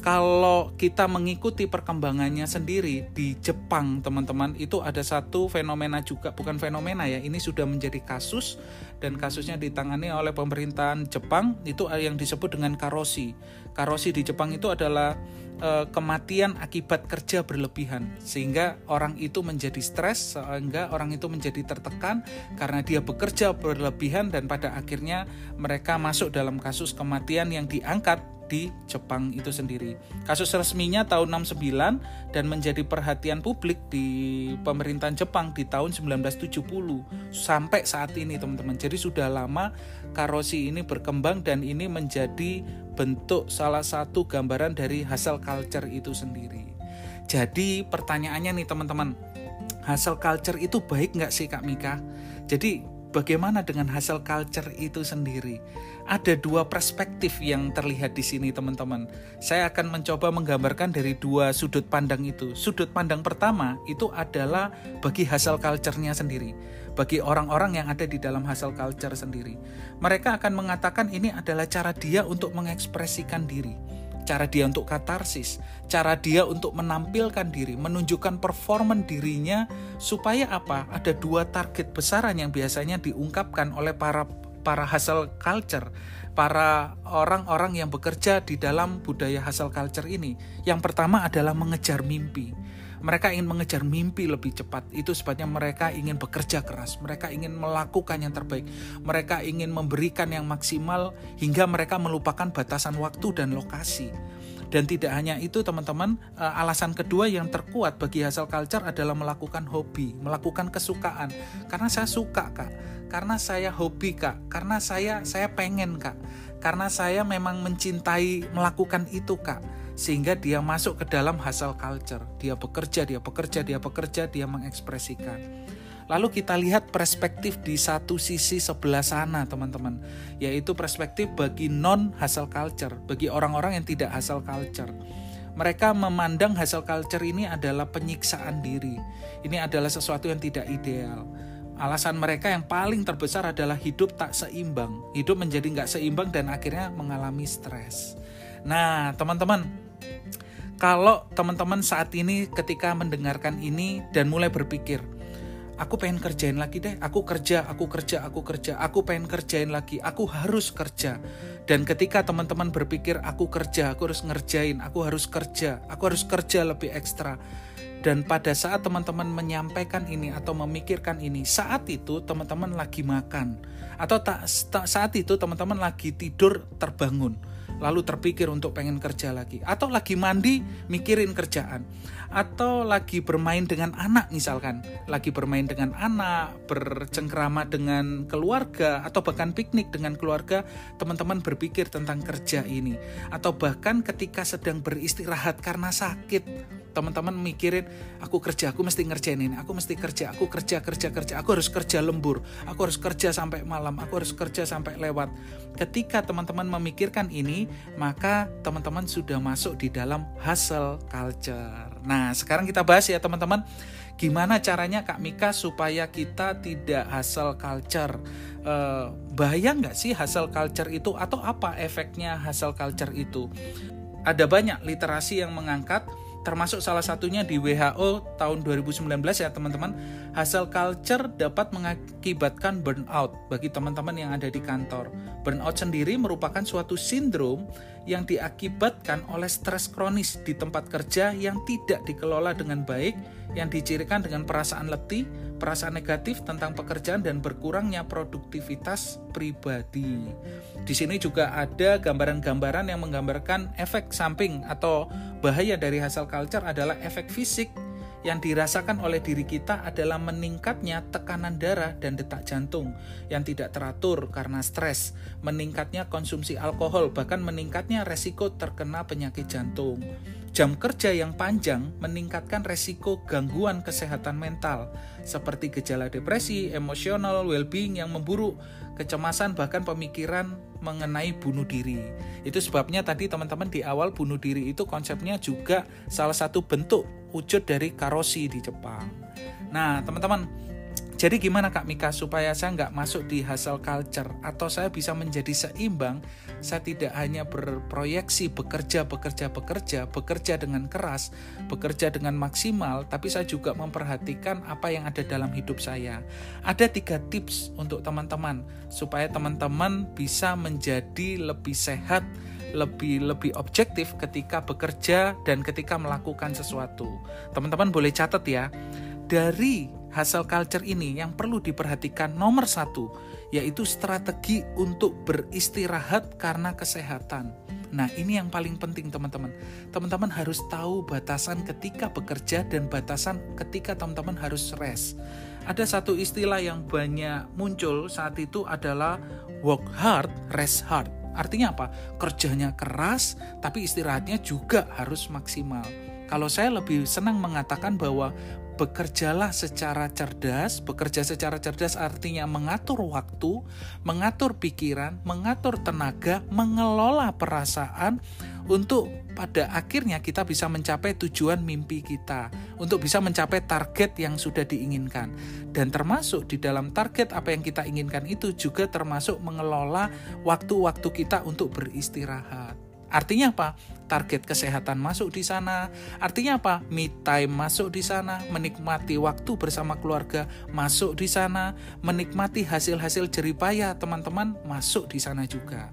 kalau 0.06 0.70
kita 0.79 1.11
mengikuti 1.11 1.67
perkembangannya 1.67 2.47
sendiri 2.47 3.11
di 3.11 3.35
Jepang 3.43 3.99
teman-teman 4.06 4.55
itu 4.55 4.79
ada 4.79 5.03
satu 5.03 5.50
fenomena 5.50 5.99
juga 5.99 6.31
bukan 6.31 6.62
fenomena 6.62 7.11
ya 7.11 7.19
ini 7.19 7.43
sudah 7.43 7.67
menjadi 7.67 7.99
kasus 8.06 8.55
dan 9.03 9.19
kasusnya 9.19 9.58
ditangani 9.58 10.14
oleh 10.14 10.31
pemerintahan 10.31 11.11
Jepang 11.11 11.58
itu 11.67 11.91
yang 11.91 12.14
disebut 12.14 12.55
dengan 12.55 12.79
karosi 12.79 13.35
karosi 13.75 14.14
di 14.14 14.23
Jepang 14.23 14.55
itu 14.55 14.70
adalah 14.70 15.19
e, 15.58 15.91
kematian 15.91 16.55
akibat 16.55 17.11
kerja 17.11 17.43
berlebihan 17.43 18.06
sehingga 18.23 18.79
orang 18.87 19.19
itu 19.19 19.43
menjadi 19.43 19.82
stres 19.82 20.38
sehingga 20.38 20.87
orang 20.94 21.19
itu 21.19 21.26
menjadi 21.26 21.67
tertekan 21.67 22.23
karena 22.55 22.79
dia 22.87 23.03
bekerja 23.03 23.58
berlebihan 23.58 24.31
dan 24.31 24.47
pada 24.47 24.70
akhirnya 24.79 25.26
mereka 25.58 25.99
masuk 25.99 26.31
dalam 26.31 26.62
kasus 26.62 26.94
kematian 26.94 27.50
yang 27.50 27.67
diangkat 27.67 28.35
di 28.46 28.70
Jepang 28.87 29.31
itu 29.34 29.50
sendiri. 29.50 29.98
Kasus 30.26 30.50
resminya 30.54 31.06
tahun 31.06 31.46
69 31.46 32.32
dan 32.32 32.44
menjadi 32.46 32.82
perhatian 32.87 33.43
publik 33.43 33.78
di 33.90 34.52
pemerintahan 34.62 35.14
Jepang 35.19 35.52
di 35.52 35.66
tahun 35.66 35.94
1970 35.94 36.62
sampai 37.34 37.82
saat 37.87 38.14
ini 38.19 38.38
teman-teman. 38.38 38.78
Jadi 38.78 38.96
sudah 38.98 39.26
lama 39.31 39.75
karosi 40.14 40.70
ini 40.70 40.87
berkembang 40.87 41.44
dan 41.44 41.60
ini 41.60 41.87
menjadi 41.87 42.64
bentuk 42.96 43.52
salah 43.52 43.84
satu 43.84 44.25
gambaran 44.25 44.72
dari 44.72 45.04
hasil 45.04 45.38
culture 45.44 45.84
itu 45.87 46.16
sendiri. 46.16 46.72
Jadi 47.26 47.82
pertanyaannya 47.82 48.62
nih 48.62 48.66
teman-teman, 48.70 49.12
hasil 49.84 50.16
culture 50.22 50.56
itu 50.56 50.81
baik 50.81 51.19
nggak 51.19 51.34
sih 51.34 51.50
Kak 51.50 51.66
Mika? 51.66 51.98
Jadi 52.46 52.95
bagaimana 53.16 53.64
dengan 53.64 53.88
hasil 53.88 54.20
culture 54.20 54.68
itu 54.76 55.00
sendiri? 55.00 55.64
Ada 56.04 56.36
dua 56.36 56.68
perspektif 56.68 57.40
yang 57.40 57.72
terlihat 57.72 58.12
di 58.12 58.20
sini, 58.20 58.52
teman-teman. 58.52 59.08
Saya 59.40 59.72
akan 59.72 59.96
mencoba 59.96 60.28
menggambarkan 60.28 60.92
dari 60.92 61.16
dua 61.16 61.56
sudut 61.56 61.88
pandang 61.88 62.28
itu. 62.28 62.52
Sudut 62.52 62.92
pandang 62.92 63.24
pertama 63.24 63.80
itu 63.88 64.12
adalah 64.12 64.68
bagi 65.00 65.24
hasil 65.24 65.56
culture-nya 65.56 66.12
sendiri, 66.12 66.52
bagi 66.93 67.24
orang-orang 67.24 67.81
yang 67.81 67.88
ada 67.88 68.05
di 68.05 68.20
dalam 68.20 68.44
hasil 68.44 68.76
culture 68.76 69.17
sendiri. 69.17 69.56
Mereka 70.05 70.36
akan 70.36 70.52
mengatakan 70.52 71.08
ini 71.08 71.32
adalah 71.32 71.64
cara 71.64 71.96
dia 71.96 72.20
untuk 72.20 72.52
mengekspresikan 72.52 73.48
diri 73.48 73.96
cara 74.26 74.50
dia 74.50 74.66
untuk 74.66 74.84
katarsis, 74.90 75.62
cara 75.86 76.18
dia 76.18 76.42
untuk 76.42 76.74
menampilkan 76.74 77.46
diri, 77.48 77.78
menunjukkan 77.78 78.42
performan 78.42 79.06
dirinya 79.06 79.70
supaya 79.96 80.50
apa? 80.50 80.90
Ada 80.90 81.14
dua 81.14 81.46
target 81.46 81.94
besaran 81.94 82.36
yang 82.36 82.50
biasanya 82.50 82.98
diungkapkan 82.98 83.70
oleh 83.72 83.94
para 83.94 84.26
para 84.66 84.82
hasil 84.82 85.38
culture, 85.38 85.94
para 86.34 86.98
orang-orang 87.06 87.78
yang 87.78 87.88
bekerja 87.88 88.42
di 88.42 88.58
dalam 88.58 88.98
budaya 88.98 89.38
hasil 89.38 89.70
culture 89.70 90.10
ini. 90.10 90.34
Yang 90.66 90.90
pertama 90.90 91.22
adalah 91.22 91.54
mengejar 91.54 92.02
mimpi 92.02 92.50
mereka 93.06 93.31
ingin 93.31 93.46
mengejar 93.46 93.86
mimpi 93.86 94.27
lebih 94.27 94.51
cepat. 94.51 94.91
Itu 94.91 95.15
sebabnya 95.15 95.46
mereka 95.46 95.94
ingin 95.94 96.19
bekerja 96.19 96.67
keras. 96.67 96.98
Mereka 96.98 97.31
ingin 97.31 97.55
melakukan 97.55 98.19
yang 98.19 98.34
terbaik. 98.34 98.67
Mereka 98.98 99.46
ingin 99.46 99.70
memberikan 99.70 100.27
yang 100.34 100.43
maksimal 100.43 101.15
hingga 101.39 101.70
mereka 101.70 102.03
melupakan 102.03 102.51
batasan 102.51 102.98
waktu 102.98 103.31
dan 103.31 103.55
lokasi. 103.55 104.10
Dan 104.67 104.91
tidak 104.91 105.15
hanya 105.15 105.39
itu 105.39 105.63
teman-teman, 105.63 106.19
eh, 106.34 106.53
alasan 106.58 106.98
kedua 106.98 107.31
yang 107.31 107.46
terkuat 107.46 108.03
bagi 108.03 108.27
hasil 108.27 108.51
culture 108.51 108.82
adalah 108.82 109.15
melakukan 109.15 109.63
hobi, 109.70 110.19
melakukan 110.19 110.75
kesukaan. 110.75 111.31
Karena 111.70 111.86
saya 111.86 112.10
suka 112.10 112.51
kak, 112.51 112.70
karena 113.06 113.39
saya 113.39 113.70
hobi 113.70 114.19
kak, 114.19 114.51
karena 114.51 114.82
saya 114.82 115.22
saya 115.22 115.55
pengen 115.55 116.03
kak, 116.03 116.19
karena 116.58 116.91
saya 116.91 117.22
memang 117.22 117.63
mencintai 117.63 118.51
melakukan 118.51 119.06
itu 119.15 119.39
kak 119.39 119.63
sehingga 119.96 120.36
dia 120.36 120.60
masuk 120.60 121.00
ke 121.00 121.05
dalam 121.08 121.41
hasil 121.41 121.74
culture. 121.81 122.22
Dia 122.36 122.55
bekerja, 122.55 123.08
dia 123.08 123.19
bekerja, 123.19 123.65
dia 123.65 123.81
bekerja, 123.81 124.29
dia 124.29 124.44
mengekspresikan. 124.44 125.67
Lalu 126.06 126.38
kita 126.38 126.55
lihat 126.55 126.94
perspektif 126.94 127.58
di 127.67 127.74
satu 127.74 128.15
sisi 128.15 128.62
sebelah 128.62 129.03
sana, 129.03 129.43
teman-teman, 129.43 129.98
yaitu 130.38 130.70
perspektif 130.79 131.26
bagi 131.34 131.67
non 131.67 132.15
hasil 132.15 132.46
culture, 132.46 132.94
bagi 133.10 133.26
orang-orang 133.26 133.82
yang 133.82 133.86
tidak 133.88 134.15
hasil 134.15 134.38
culture. 134.46 134.93
Mereka 135.56 135.96
memandang 135.96 136.53
hasil 136.55 136.84
culture 136.86 137.24
ini 137.24 137.48
adalah 137.48 137.88
penyiksaan 137.88 138.62
diri. 138.62 139.00
Ini 139.43 139.67
adalah 139.67 139.88
sesuatu 139.91 140.29
yang 140.31 140.38
tidak 140.38 140.69
ideal. 140.69 141.26
Alasan 141.76 142.20
mereka 142.20 142.53
yang 142.53 142.65
paling 142.65 143.03
terbesar 143.03 143.50
adalah 143.50 143.74
hidup 143.76 144.15
tak 144.15 144.36
seimbang. 144.36 145.00
Hidup 145.17 145.41
menjadi 145.41 145.65
nggak 145.65 145.91
seimbang 145.91 146.29
dan 146.29 146.53
akhirnya 146.53 146.93
mengalami 146.93 147.48
stres. 147.48 148.15
Nah, 148.65 149.17
teman-teman, 149.17 149.85
Kalau 150.76 151.24
teman-teman 151.32 151.80
saat 151.80 152.12
ini 152.12 152.52
ketika 152.52 152.92
mendengarkan 152.92 153.56
ini 153.64 154.04
dan 154.12 154.28
mulai 154.28 154.52
berpikir, 154.52 155.00
aku 155.80 155.96
pengen 155.96 156.20
kerjain 156.20 156.60
lagi 156.60 156.84
deh, 156.84 157.00
aku 157.00 157.24
kerja, 157.24 157.64
aku 157.64 157.88
kerja, 157.88 158.20
aku 158.20 158.44
kerja, 158.44 158.76
aku 158.76 159.00
pengen 159.00 159.24
kerjain 159.24 159.72
lagi, 159.72 159.96
aku 160.04 160.28
harus 160.28 160.68
kerja. 160.76 161.16
Dan 161.64 161.88
ketika 161.88 162.28
teman-teman 162.28 162.76
berpikir, 162.76 163.16
aku 163.24 163.48
kerja, 163.48 163.96
aku 163.96 164.12
harus 164.12 164.20
ngerjain, 164.20 164.84
aku 164.84 165.00
harus 165.08 165.24
kerja, 165.24 165.80
aku 165.88 166.12
harus 166.12 166.28
kerja 166.28 166.60
lebih 166.68 166.92
ekstra. 166.92 167.40
Dan 168.04 168.28
pada 168.28 168.52
saat 168.52 168.84
teman-teman 168.84 169.32
menyampaikan 169.32 170.04
ini 170.04 170.28
atau 170.28 170.52
memikirkan 170.52 171.24
ini, 171.24 171.48
saat 171.48 171.88
itu 171.88 172.20
teman-teman 172.20 172.76
lagi 172.76 173.00
makan, 173.00 173.64
atau 173.96 174.20
tak, 174.20 174.44
saat 174.84 175.16
itu 175.16 175.40
teman-teman 175.40 175.80
lagi 175.80 176.12
tidur 176.12 176.68
terbangun 176.76 177.56
lalu 177.79 178.01
terpikir 178.03 178.49
untuk 178.49 178.73
pengen 178.73 178.96
kerja 178.96 179.32
lagi. 179.32 179.61
Atau 179.65 179.93
lagi 179.93 180.17
mandi 180.17 180.61
mikirin 180.89 181.37
kerjaan. 181.37 181.85
Atau 182.32 182.82
lagi 182.82 183.23
bermain 183.23 183.65
dengan 183.69 183.94
anak 183.94 184.32
misalkan. 184.32 184.82
Lagi 185.06 185.31
bermain 185.31 185.69
dengan 185.69 185.94
anak 185.94 186.67
bercengkrama 186.67 187.69
dengan 187.69 188.27
keluarga 188.27 189.05
atau 189.06 189.23
bahkan 189.23 189.53
piknik 189.53 189.93
dengan 189.93 190.19
keluarga 190.19 190.67
teman-teman 190.96 191.44
berpikir 191.44 191.89
tentang 191.93 192.23
kerja 192.25 192.65
ini. 192.67 192.96
Atau 193.31 193.55
bahkan 193.55 194.03
ketika 194.03 194.43
sedang 194.43 194.81
beristirahat 194.81 195.61
karena 195.63 195.93
sakit 195.93 196.77
teman-teman 196.96 197.37
mikirin 197.37 197.85
aku 198.25 198.41
kerja 198.41 198.73
aku 198.73 198.81
mesti 198.81 199.05
ngerjain 199.05 199.37
ini. 199.37 199.61
Aku 199.61 199.77
mesti 199.77 199.93
kerja 199.93 200.32
aku 200.32 200.49
kerja 200.49 200.81
kerja 200.81 201.13
kerja. 201.13 201.35
Aku 201.44 201.53
harus 201.53 201.69
kerja 201.69 202.01
lembur. 202.01 202.41
Aku 202.65 202.89
harus 202.89 202.96
kerja 202.96 203.37
sampai 203.37 203.61
malam. 203.69 203.93
Aku 204.01 204.17
harus 204.17 204.32
kerja 204.32 204.65
sampai 204.65 204.96
lewat 204.96 205.29
ketika 205.76 206.24
teman-teman 206.24 206.66
memikirkan 206.66 207.28
ini 207.28 207.68
maka 208.00 208.48
teman-teman 208.64 209.04
sudah 209.04 209.36
masuk 209.38 209.76
di 209.76 209.92
dalam 209.92 210.24
hustle 210.40 210.98
culture. 211.06 211.92
Nah 212.02 212.32
sekarang 212.32 212.64
kita 212.64 212.82
bahas 212.82 213.06
ya 213.06 213.20
teman-teman. 213.20 213.62
Gimana 214.16 214.64
caranya 214.64 215.04
Kak 215.04 215.20
Mika 215.20 215.52
supaya 215.52 216.08
kita 216.08 216.64
tidak 216.64 217.04
hustle 217.12 217.52
culture? 217.60 218.16
Eh, 218.64 219.06
bahaya 219.36 219.76
nggak 219.76 219.92
sih 219.92 220.16
hustle 220.16 220.48
culture 220.48 220.88
itu 220.88 221.12
atau 221.12 221.44
apa 221.44 221.76
efeknya 221.76 222.40
hustle 222.40 222.72
culture 222.72 223.12
itu? 223.12 223.52
Ada 224.24 224.48
banyak 224.48 224.82
literasi 224.88 225.44
yang 225.44 225.52
mengangkat 225.52 226.08
termasuk 226.46 226.79
salah 226.79 227.03
satunya 227.03 227.43
di 227.43 227.58
WHO 227.58 228.38
tahun 228.38 228.62
2019 228.62 229.03
ya 229.43 229.50
teman-teman. 229.50 229.91
Hasil 230.31 230.70
culture 230.70 231.26
dapat 231.34 231.74
mengakibatkan 231.74 232.86
burnout 232.86 233.34
bagi 233.50 233.67
teman-teman 233.67 234.15
yang 234.15 234.31
ada 234.31 234.46
di 234.46 234.62
kantor. 234.62 235.10
Burnout 235.43 235.74
sendiri 235.74 236.15
merupakan 236.15 236.62
suatu 236.62 236.94
sindrom 236.94 237.67
yang 238.06 238.25
diakibatkan 238.25 239.27
oleh 239.29 239.51
stres 239.51 239.91
kronis 239.91 240.39
di 240.46 240.55
tempat 240.55 240.86
kerja 240.86 241.34
yang 241.34 241.60
tidak 241.67 242.06
dikelola 242.06 242.55
dengan 242.55 242.86
baik 242.86 243.19
yang 243.58 243.67
dicirikan 243.67 244.22
dengan 244.22 244.46
perasaan 244.46 244.89
letih 244.89 245.27
perasaan 245.56 245.96
negatif 245.96 246.44
tentang 246.44 246.77
pekerjaan 246.77 247.25
dan 247.25 247.41
berkurangnya 247.41 248.05
produktivitas 248.05 249.19
pribadi. 249.32 250.29
Di 250.84 250.94
sini 250.94 251.17
juga 251.17 251.51
ada 251.56 251.98
gambaran-gambaran 251.98 252.93
yang 252.93 253.03
menggambarkan 253.03 253.75
efek 253.81 254.13
samping 254.13 254.63
atau 254.69 255.08
bahaya 255.41 255.75
dari 255.75 255.98
hasil 255.98 256.29
culture 256.29 256.63
adalah 256.63 256.94
efek 257.03 257.32
fisik 257.32 257.72
yang 258.26 258.42
dirasakan 258.42 258.98
oleh 258.98 259.22
diri 259.22 259.46
kita 259.46 259.86
adalah 259.86 260.18
meningkatnya 260.18 261.06
tekanan 261.14 261.62
darah 261.62 261.94
dan 261.94 262.18
detak 262.18 262.42
jantung 262.42 262.90
yang 263.30 263.46
tidak 263.46 263.70
teratur 263.70 264.34
karena 264.34 264.66
stres, 264.66 265.14
meningkatnya 265.46 266.10
konsumsi 266.10 266.58
alkohol, 266.58 267.14
bahkan 267.14 267.38
meningkatnya 267.38 268.02
resiko 268.02 268.50
terkena 268.50 269.06
penyakit 269.06 269.46
jantung. 269.46 270.02
Jam 270.50 270.74
kerja 270.74 271.14
yang 271.14 271.38
panjang 271.38 271.94
meningkatkan 272.02 272.66
resiko 272.66 273.22
gangguan 273.28 273.86
kesehatan 273.86 274.40
mental, 274.40 274.90
seperti 275.22 275.70
gejala 275.70 276.10
depresi, 276.10 276.74
emosional, 276.74 277.46
well-being 277.46 278.02
yang 278.02 278.10
memburuk, 278.10 278.58
kecemasan, 278.96 279.53
bahkan 279.53 279.84
pemikiran 279.84 280.56
mengenai 280.81 281.36
bunuh 281.36 281.69
diri. 281.69 282.00
Itu 282.43 282.58
sebabnya 282.58 283.05
tadi 283.05 283.29
teman-teman 283.29 283.69
di 283.69 283.84
awal 283.84 284.10
bunuh 284.17 284.41
diri 284.41 284.72
itu 284.72 284.88
konsepnya 284.88 285.36
juga 285.36 285.84
salah 286.08 286.36
satu 286.36 286.65
bentuk 286.65 287.05
wujud 287.31 287.62
dari 287.69 287.93
karosi 287.93 288.48
di 288.48 288.65
Jepang. 288.65 289.05
Nah, 289.70 290.00
teman-teman, 290.00 290.48
jadi 291.17 291.41
gimana 291.41 291.72
Kak 291.72 291.88
Mika 291.88 292.12
supaya 292.12 292.53
saya 292.53 292.76
nggak 292.76 292.93
masuk 292.93 293.24
di 293.24 293.41
hasil 293.41 293.81
culture 293.81 294.29
atau 294.44 294.69
saya 294.69 294.93
bisa 294.93 295.17
menjadi 295.17 295.53
seimbang, 295.53 296.20
saya 296.60 296.81
tidak 296.82 297.13
hanya 297.15 297.44
berproyeksi 297.46 298.48
bekerja, 298.53 299.05
bekerja, 299.05 299.53
bekerja, 299.53 300.01
bekerja 300.08 300.55
dengan 300.56 300.89
keras, 300.89 301.31
bekerja 301.69 302.10
dengan 302.13 302.36
maksimal, 302.36 303.05
tapi 303.06 303.29
saya 303.29 303.44
juga 303.44 303.77
memperhatikan 303.77 304.65
apa 304.67 304.93
yang 304.93 305.05
ada 305.05 305.22
dalam 305.22 305.53
hidup 305.53 305.79
saya. 305.79 306.25
Ada 306.65 306.89
tiga 306.89 307.20
tips 307.29 307.77
untuk 307.77 308.01
teman-teman 308.03 308.65
supaya 308.89 309.29
teman-teman 309.29 310.08
bisa 310.17 310.56
menjadi 310.56 311.41
lebih 311.41 311.77
sehat, 311.77 312.25
lebih 312.72 313.25
lebih 313.25 313.55
objektif 313.56 314.17
ketika 314.17 314.65
bekerja 314.65 315.36
dan 315.44 315.63
ketika 315.63 315.96
melakukan 316.01 316.53
sesuatu. 316.56 317.08
Teman-teman 317.53 317.93
boleh 317.93 318.10
catat 318.10 318.43
ya. 318.48 318.69
Dari 319.27 319.91
hasil 320.17 320.49
culture 320.49 320.81
ini 320.81 321.20
yang 321.20 321.37
perlu 321.37 321.61
diperhatikan 321.61 322.32
nomor 322.32 322.65
satu, 322.65 323.13
yaitu 323.53 323.85
strategi 323.85 324.65
untuk 324.81 325.13
beristirahat 325.29 326.41
karena 326.41 326.73
kesehatan. 326.73 327.53
Nah, 327.93 328.08
ini 328.17 328.41
yang 328.41 328.49
paling 328.49 328.81
penting, 328.81 329.13
teman-teman. 329.13 329.53
Teman-teman 329.93 330.32
harus 330.32 330.65
tahu 330.73 331.05
batasan 331.05 331.63
ketika 331.69 332.08
bekerja 332.08 332.65
dan 332.65 332.89
batasan 332.89 333.39
ketika 333.61 333.93
teman-teman 333.93 334.35
harus 334.41 334.73
rest. 334.81 335.20
Ada 335.69 335.85
satu 335.85 336.17
istilah 336.17 336.65
yang 336.65 336.89
banyak 336.89 337.53
muncul 337.55 338.08
saat 338.08 338.41
itu 338.41 338.65
adalah 338.65 339.20
work 339.61 339.85
hard, 340.01 340.32
rest 340.56 340.82
hard. 340.89 341.13
Artinya 341.37 341.77
apa? 341.77 341.93
Kerjanya 342.17 342.73
keras, 342.73 343.37
tapi 343.61 343.85
istirahatnya 343.85 344.41
juga 344.41 344.89
harus 344.96 345.29
maksimal. 345.29 345.85
Kalau 346.27 346.51
saya 346.51 346.75
lebih 346.75 347.06
senang 347.06 347.39
mengatakan 347.39 347.94
bahwa 347.94 348.35
bekerjalah 348.76 349.50
secara 349.50 350.12
cerdas. 350.12 350.84
Bekerja 350.84 351.24
secara 351.24 351.58
cerdas 351.58 351.96
artinya 351.96 352.44
mengatur 352.44 353.00
waktu, 353.02 353.64
mengatur 354.04 354.60
pikiran, 354.60 355.18
mengatur 355.24 355.80
tenaga, 355.80 356.44
mengelola 356.52 357.34
perasaan 357.34 358.20
untuk 358.68 359.10
pada 359.36 359.68
akhirnya 359.72 360.24
kita 360.24 360.44
bisa 360.44 360.70
mencapai 360.70 361.16
tujuan 361.16 361.60
mimpi 361.60 362.00
kita, 362.00 362.48
untuk 362.80 363.04
bisa 363.04 363.20
mencapai 363.20 363.64
target 363.64 364.16
yang 364.20 364.36
sudah 364.38 364.64
diinginkan. 364.64 365.32
Dan 365.72 365.92
termasuk 365.92 366.48
di 366.48 366.56
dalam 366.56 366.92
target 366.92 367.34
apa 367.36 367.52
yang 367.52 367.60
kita 367.60 367.84
inginkan 367.84 368.24
itu 368.24 368.54
juga 368.56 368.88
termasuk 368.88 369.40
mengelola 369.42 370.08
waktu-waktu 370.46 371.08
kita 371.10 371.44
untuk 371.44 371.74
beristirahat. 371.74 372.85
Artinya 373.17 373.56
apa? 373.56 373.73
Target 374.13 374.44
kesehatan 374.44 375.01
masuk 375.01 375.32
di 375.32 375.41
sana. 375.41 375.89
Artinya 376.20 376.61
apa? 376.61 376.85
Me 376.93 377.08
time 377.25 377.49
masuk 377.49 377.89
di 377.96 378.05
sana, 378.05 378.44
menikmati 378.53 379.17
waktu 379.17 379.56
bersama 379.56 379.96
keluarga 379.96 380.44
masuk 380.69 381.17
di 381.17 381.25
sana, 381.25 381.73
menikmati 382.05 382.69
hasil-hasil 382.69 383.32
jeripaya 383.32 383.96
teman-teman 383.96 384.53
masuk 384.69 385.08
di 385.08 385.17
sana 385.17 385.49
juga. 385.49 385.89